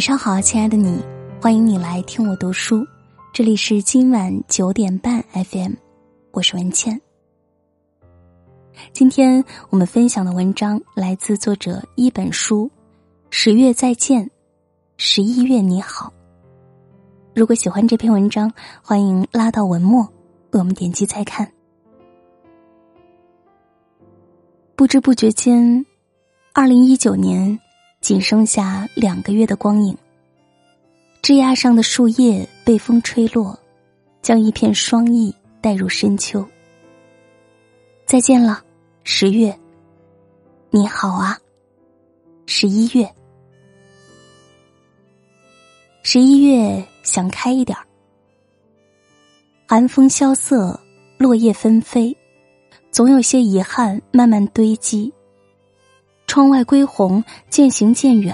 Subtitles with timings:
[0.00, 0.98] 晚上好，亲爱的你，
[1.42, 2.86] 欢迎你来听我读书。
[3.34, 5.74] 这里是今晚九点半 FM，
[6.30, 6.98] 我是文倩。
[8.94, 12.70] 今天我们分享的文章来自作者一本书。
[13.28, 14.30] 十月再见，
[14.96, 16.10] 十一月你好。
[17.34, 18.50] 如果喜欢这篇文章，
[18.82, 20.02] 欢迎拉到文末
[20.52, 21.52] 为我们点击再看。
[24.74, 25.84] 不知不觉间，
[26.54, 27.60] 二零一九年。
[28.00, 29.94] 仅剩下两个月的光影，
[31.20, 33.58] 枝桠上的树叶被风吹落，
[34.22, 36.44] 将一片霜意带入深秋。
[38.06, 38.64] 再见了，
[39.04, 39.54] 十月。
[40.70, 41.38] 你好啊，
[42.46, 43.06] 十一月。
[46.02, 47.84] 十一月想开一点儿，
[49.68, 50.80] 寒风萧瑟，
[51.18, 52.16] 落叶纷飞，
[52.90, 55.12] 总有些遗憾慢慢堆积。
[56.30, 58.32] 窗外归鸿渐行渐远，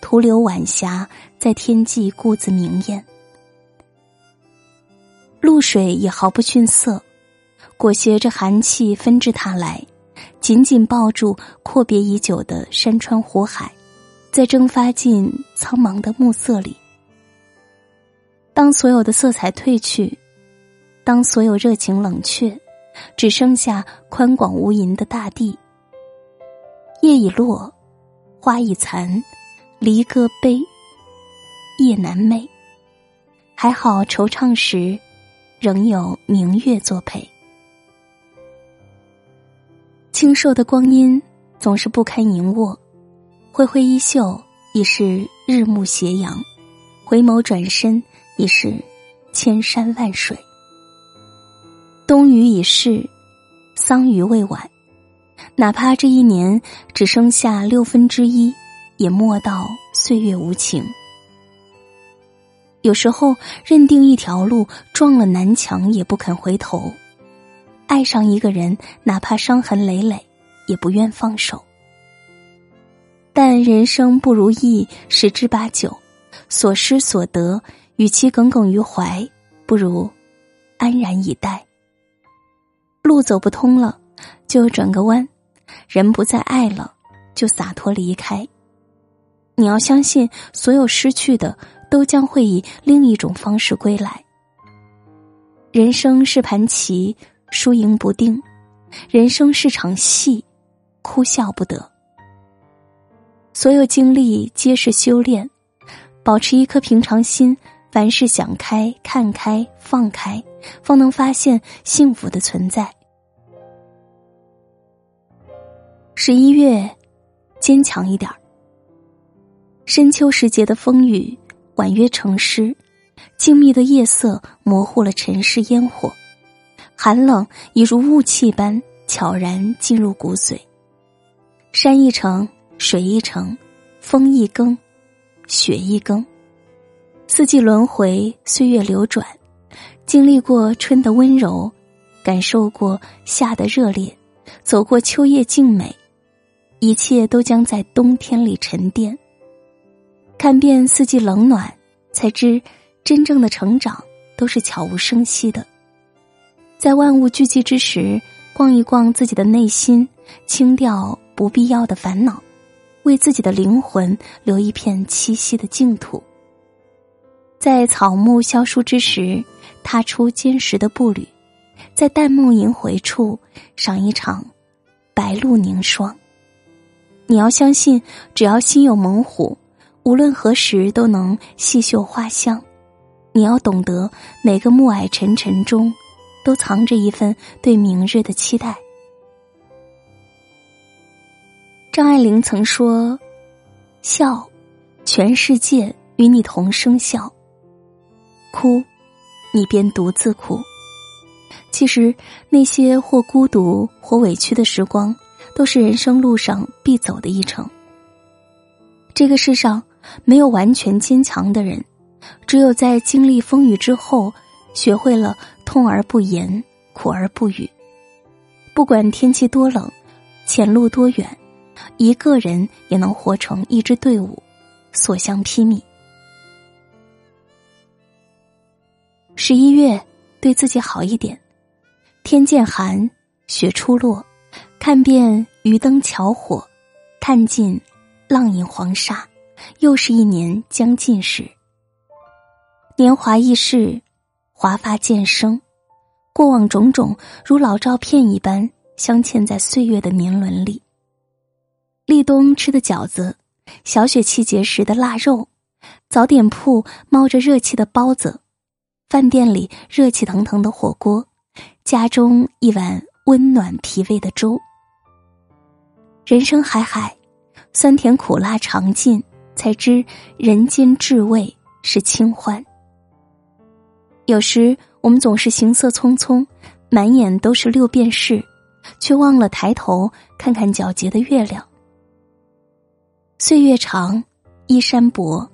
[0.00, 3.04] 徒留晚霞在天际故自明艳。
[5.40, 7.02] 露水也毫不逊色，
[7.76, 9.84] 裹挟着寒气纷至沓来，
[10.40, 13.72] 紧紧抱住阔别已久的山川湖海，
[14.30, 16.76] 在蒸发进苍茫的暮色里。
[18.54, 20.16] 当所有的色彩褪去，
[21.02, 22.56] 当所有热情冷却，
[23.16, 25.58] 只剩下宽广无垠的大地。
[27.06, 27.72] 叶已落，
[28.40, 29.22] 花已残，
[29.78, 30.58] 离歌悲，
[31.78, 32.48] 夜难寐。
[33.54, 34.98] 还好惆怅时，
[35.60, 37.24] 仍有明月作陪。
[40.10, 41.22] 清瘦的光阴
[41.60, 42.76] 总是不堪盈握，
[43.52, 44.42] 挥挥衣袖
[44.74, 46.36] 已是日暮斜阳，
[47.04, 48.02] 回眸转身
[48.36, 48.74] 已是
[49.32, 50.36] 千山万水。
[52.04, 53.08] 冬雨已逝，
[53.76, 54.68] 桑榆未晚。
[55.54, 56.60] 哪怕这一年
[56.92, 58.52] 只剩下六分之一，
[58.96, 60.84] 也莫道岁月无情。
[62.82, 66.92] 有时候认定一条路，撞了南墙也不肯回头；
[67.86, 70.24] 爱上一个人，哪怕伤痕累累，
[70.68, 71.62] 也不愿放手。
[73.32, 75.94] 但人生不如意十之八九，
[76.48, 77.60] 所失所得，
[77.96, 79.28] 与其耿耿于怀，
[79.66, 80.08] 不如
[80.78, 81.64] 安然以待。
[83.02, 83.98] 路走不通了，
[84.46, 85.26] 就转个弯。
[85.88, 86.92] 人不再爱了，
[87.34, 88.46] 就洒脱离开。
[89.54, 91.56] 你要相信，所有失去的
[91.90, 94.22] 都将会以另一种方式归来。
[95.72, 97.16] 人生是盘棋，
[97.50, 98.38] 输赢不定；
[99.10, 100.44] 人生是场戏，
[101.02, 101.90] 哭笑不得。
[103.52, 105.48] 所有经历皆是修炼，
[106.22, 107.56] 保持一颗平常心，
[107.90, 110.42] 凡事想开、看开、放开，
[110.82, 112.95] 方能发现幸福的存在。
[116.28, 116.90] 十一月，
[117.60, 118.36] 坚强一点儿。
[119.84, 121.38] 深秋时节的风雨，
[121.76, 122.74] 婉约成诗；
[123.36, 126.12] 静谧的夜色模糊了尘世烟火，
[126.96, 130.58] 寒冷已如雾气般悄然进入骨髓。
[131.70, 133.56] 山一程，水一程，
[134.00, 134.76] 风一更，
[135.46, 136.26] 雪一更。
[137.28, 139.24] 四季轮回，岁月流转，
[140.06, 141.70] 经历过春的温柔，
[142.24, 144.12] 感受过夏的热烈，
[144.64, 145.94] 走过秋叶静美。
[146.78, 149.16] 一切都将在冬天里沉淀。
[150.38, 151.72] 看遍四季冷暖，
[152.12, 152.60] 才知
[153.02, 154.02] 真正的成长
[154.36, 155.66] 都是悄无声息的。
[156.76, 158.20] 在万物聚集之时，
[158.52, 160.06] 逛一逛自己的内心，
[160.44, 162.42] 清掉不必要的烦恼，
[163.04, 166.22] 为自己的灵魂留一片栖息的净土。
[167.58, 169.42] 在草木萧疏之时，
[169.82, 171.26] 踏出坚实的步履，
[171.94, 173.38] 在淡梦萦回处，
[173.74, 174.44] 赏一场
[175.14, 176.14] 白露凝霜。
[177.26, 178.00] 你要相信，
[178.34, 179.58] 只要心有猛虎，
[180.04, 182.62] 无论何时都能细嗅花香。
[183.32, 184.10] 你要懂得，
[184.42, 185.92] 每个暮霭沉沉中，
[186.44, 188.76] 都藏着一份对明日的期待。
[191.92, 193.18] 张爱玲曾说
[194.02, 194.48] ：“笑，
[195.04, 197.28] 全世界与你同声笑；
[198.52, 198.82] 哭，
[199.52, 200.60] 你便独自哭。”
[201.72, 202.14] 其实，
[202.48, 205.14] 那些或孤独或委屈的时光。
[205.56, 207.66] 都是人生路上必走的一程。
[209.14, 209.82] 这个世上
[210.22, 211.82] 没有完全坚强的人，
[212.46, 214.30] 只有在经历风雨之后，
[214.74, 216.62] 学会了痛而不言，
[216.92, 217.66] 苦而不语。
[218.74, 219.90] 不管天气多冷，
[220.44, 221.26] 前路多远，
[221.96, 224.42] 一个人也能活成一支队伍，
[224.92, 225.80] 所向披靡。
[229.36, 229.98] 十一月，
[230.38, 231.40] 对自己好一点。
[232.24, 233.10] 天渐寒，
[233.46, 234.22] 雪初落。
[234.86, 236.64] 看遍渔灯巧火，
[237.20, 237.80] 看尽
[238.28, 239.26] 浪影黄沙，
[239.80, 241.44] 又是一年将近时。
[242.96, 244.00] 年华易逝，
[244.52, 245.60] 华发渐生，
[246.32, 250.80] 过往种种如老照片一般镶嵌在岁月的年轮里。
[252.04, 253.36] 立冬吃的饺子，
[253.82, 255.48] 小雪气节时的腊肉，
[256.08, 258.38] 早点铺冒着热气的包子，
[259.08, 261.26] 饭店里热气腾腾的火锅，
[261.82, 264.56] 家中一碗温暖脾胃的粥。
[266.26, 267.16] 人生海海，
[267.72, 269.22] 酸甜苦辣尝尽，
[269.54, 270.04] 才知
[270.36, 272.64] 人间至味是清欢。
[274.24, 276.44] 有时我们总是行色匆匆，
[276.90, 278.44] 满眼都是六便士，
[278.98, 281.64] 却忘了抬头看看皎洁的月亮。
[283.38, 284.20] 岁月长，
[284.66, 285.48] 衣衫薄，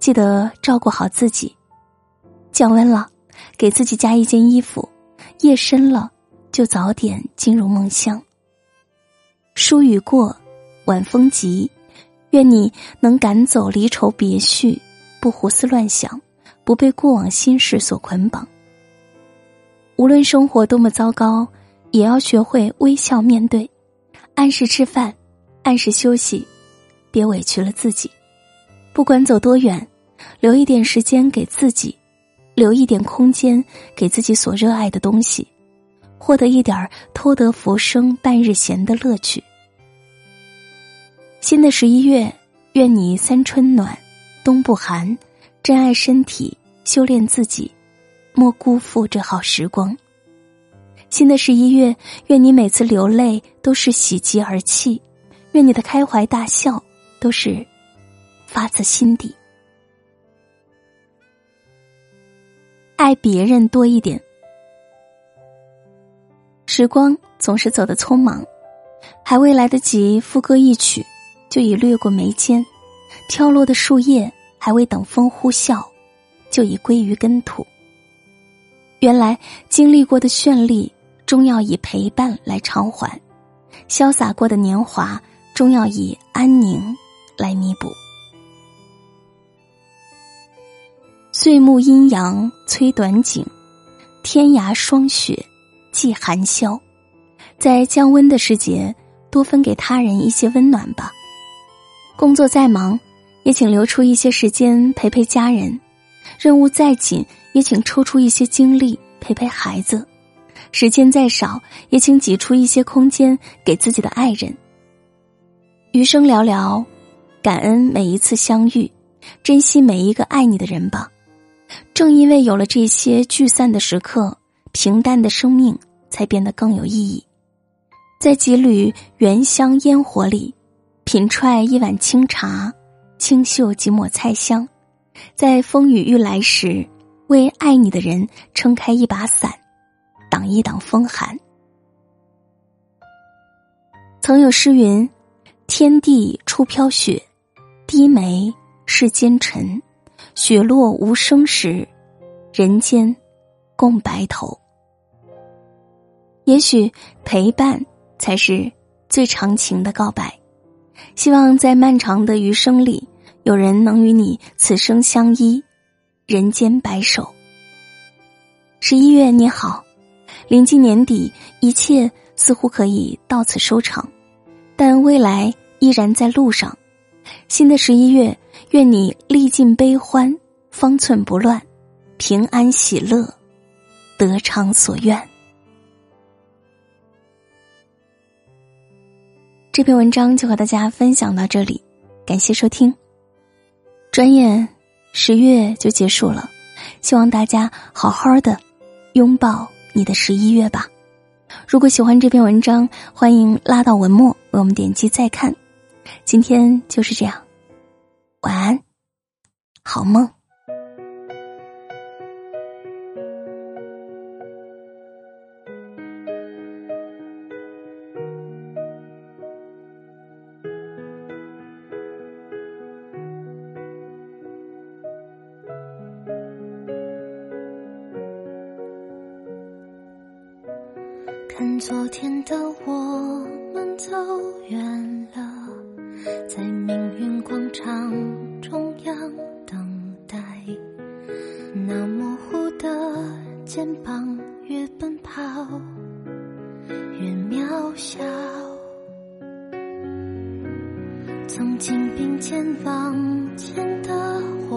[0.00, 1.54] 记得照顾好自己。
[2.50, 3.08] 降温了，
[3.56, 4.82] 给自己加一件衣服；
[5.42, 6.10] 夜深了，
[6.50, 8.20] 就早点进入梦乡。
[9.60, 10.34] 疏雨过，
[10.86, 11.70] 晚风急，
[12.30, 14.80] 愿你能赶走离愁别绪，
[15.20, 16.18] 不胡思乱想，
[16.64, 18.48] 不被过往心事所捆绑。
[19.96, 21.46] 无论生活多么糟糕，
[21.90, 23.70] 也要学会微笑面对，
[24.34, 25.14] 按时吃饭，
[25.62, 26.44] 按时休息，
[27.10, 28.10] 别委屈了自己。
[28.94, 29.86] 不管走多远，
[30.40, 31.94] 留一点时间给自己，
[32.54, 33.62] 留一点空间
[33.94, 35.46] 给自己所热爱的东西，
[36.16, 39.44] 获得一点偷得浮生半日闲的乐趣。
[41.40, 42.30] 新的十一月，
[42.74, 43.96] 愿你三春暖，
[44.44, 45.16] 冬不寒，
[45.62, 47.72] 珍爱身体，修炼自己，
[48.34, 49.96] 莫辜负这好时光。
[51.08, 51.96] 新的十一月，
[52.26, 55.00] 愿你每次流泪都是喜极而泣，
[55.52, 56.80] 愿你的开怀大笑
[57.18, 57.66] 都是
[58.46, 59.34] 发自心底。
[62.96, 64.20] 爱别人多一点，
[66.66, 68.44] 时光总是走得匆忙，
[69.24, 71.04] 还未来得及赋歌一曲。
[71.50, 72.64] 就已掠过眉间，
[73.28, 75.84] 飘落的树叶还未等风呼啸，
[76.50, 77.66] 就已归于根土。
[79.00, 79.38] 原来
[79.68, 80.90] 经历过的绚丽，
[81.26, 83.10] 终要以陪伴来偿还；
[83.88, 85.20] 潇洒过的年华，
[85.52, 86.96] 终要以安宁
[87.36, 87.88] 来弥补。
[91.32, 93.44] 岁暮阴阳催短景，
[94.22, 95.44] 天涯霜雪
[95.90, 96.78] 寄寒宵。
[97.58, 98.94] 在降温的时节，
[99.30, 101.10] 多分给他人一些温暖吧。
[102.20, 103.00] 工作再忙，
[103.44, 105.72] 也请留出一些时间陪陪家人；
[106.38, 107.24] 任务再紧，
[107.54, 110.04] 也请抽出一些精力陪陪孩子；
[110.70, 111.58] 时间再少，
[111.88, 114.54] 也请挤出一些空间给自己的爱人。
[115.92, 116.84] 余生寥寥，
[117.42, 118.92] 感恩每一次相遇，
[119.42, 121.10] 珍惜每一个爱你的人吧。
[121.94, 124.36] 正因为有了这些聚散的时刻，
[124.72, 125.74] 平淡的生命
[126.10, 127.24] 才变得更有意义。
[128.20, 130.54] 在几缕原香烟火里。
[131.12, 132.72] 品揣一碗清茶，
[133.18, 134.68] 清秀几抹菜香，
[135.34, 136.88] 在风雨欲来时，
[137.26, 139.50] 为爱你的人撑开一把伞，
[140.30, 141.36] 挡一挡风寒。
[144.20, 145.10] 曾有诗云
[145.66, 147.20] ：“天地初飘雪，
[147.88, 148.54] 低眉
[148.86, 149.82] 世间尘。
[150.36, 151.88] 雪落无声时，
[152.52, 153.16] 人间
[153.74, 154.56] 共白头。”
[156.46, 156.88] 也许
[157.24, 157.84] 陪伴
[158.16, 158.70] 才是
[159.08, 160.39] 最长情的告白。
[161.14, 163.06] 希望在漫长的余生里，
[163.42, 165.62] 有人能与你此生相依，
[166.26, 167.28] 人间白首。
[168.80, 169.84] 十一月你好，
[170.48, 174.08] 临近年底，一切似乎可以到此收场，
[174.76, 176.76] 但未来依然在路上。
[177.48, 178.36] 新的十一月，
[178.70, 180.34] 愿你历尽悲欢，
[180.70, 181.60] 方寸不乱，
[182.16, 183.28] 平安喜乐，
[184.16, 185.29] 得偿所愿。
[189.72, 191.80] 这篇文章就和大家分享到这里，
[192.26, 192.92] 感谢收听。
[194.10, 194.68] 转眼
[195.12, 196.50] 十月就结束了，
[197.00, 198.58] 希望大家好好的
[199.12, 200.88] 拥抱你的十一月吧。
[201.68, 205.54] 如果喜欢这篇文章，欢迎拉到文末为我们点击再看。
[206.24, 207.40] 今天就是这样，
[208.40, 208.80] 晚安，
[209.84, 210.28] 好梦。
[231.60, 234.16] 看昨天的我们走
[234.70, 235.68] 远了，
[236.48, 238.10] 在命运广场
[238.62, 239.14] 中央
[239.66, 240.38] 等待。
[241.74, 242.88] 那模糊的
[243.66, 245.42] 肩膀，越奔跑
[247.20, 248.24] 越渺小。
[251.46, 254.76] 曾经并肩往前的伙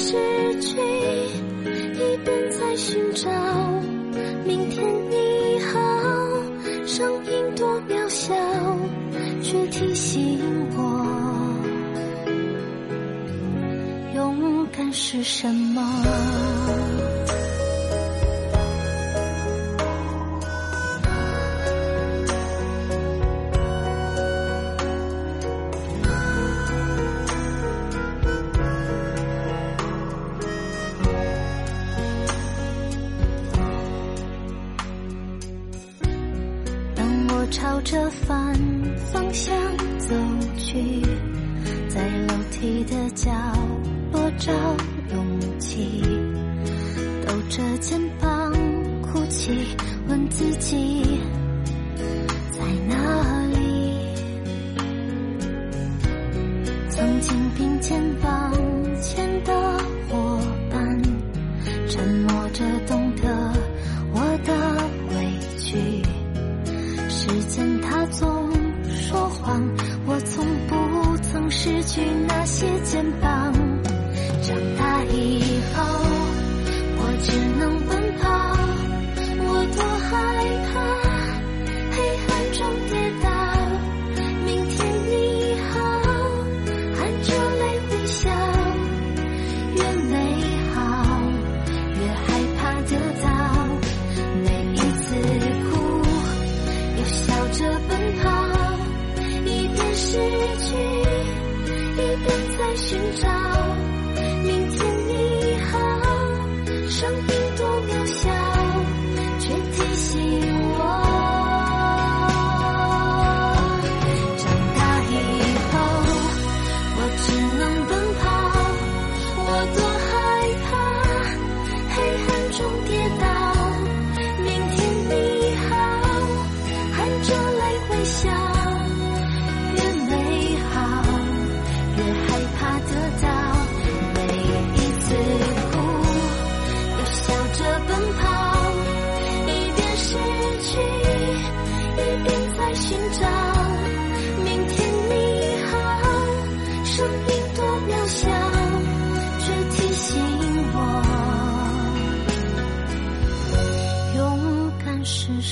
[0.00, 0.14] 失
[0.60, 0.76] 去，
[1.66, 3.28] 一边在寻找。
[4.44, 5.80] 明天你好，
[6.86, 8.32] 声音多渺小，
[9.42, 10.38] 却提醒
[10.76, 10.80] 我，
[14.14, 15.82] 勇敢是什么。
[37.90, 38.54] 着反
[39.10, 39.56] 方向
[39.98, 40.14] 走
[40.58, 41.00] 去，
[41.88, 43.30] 在楼梯的角
[44.12, 44.52] 落找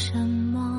[0.06, 0.75] 沉默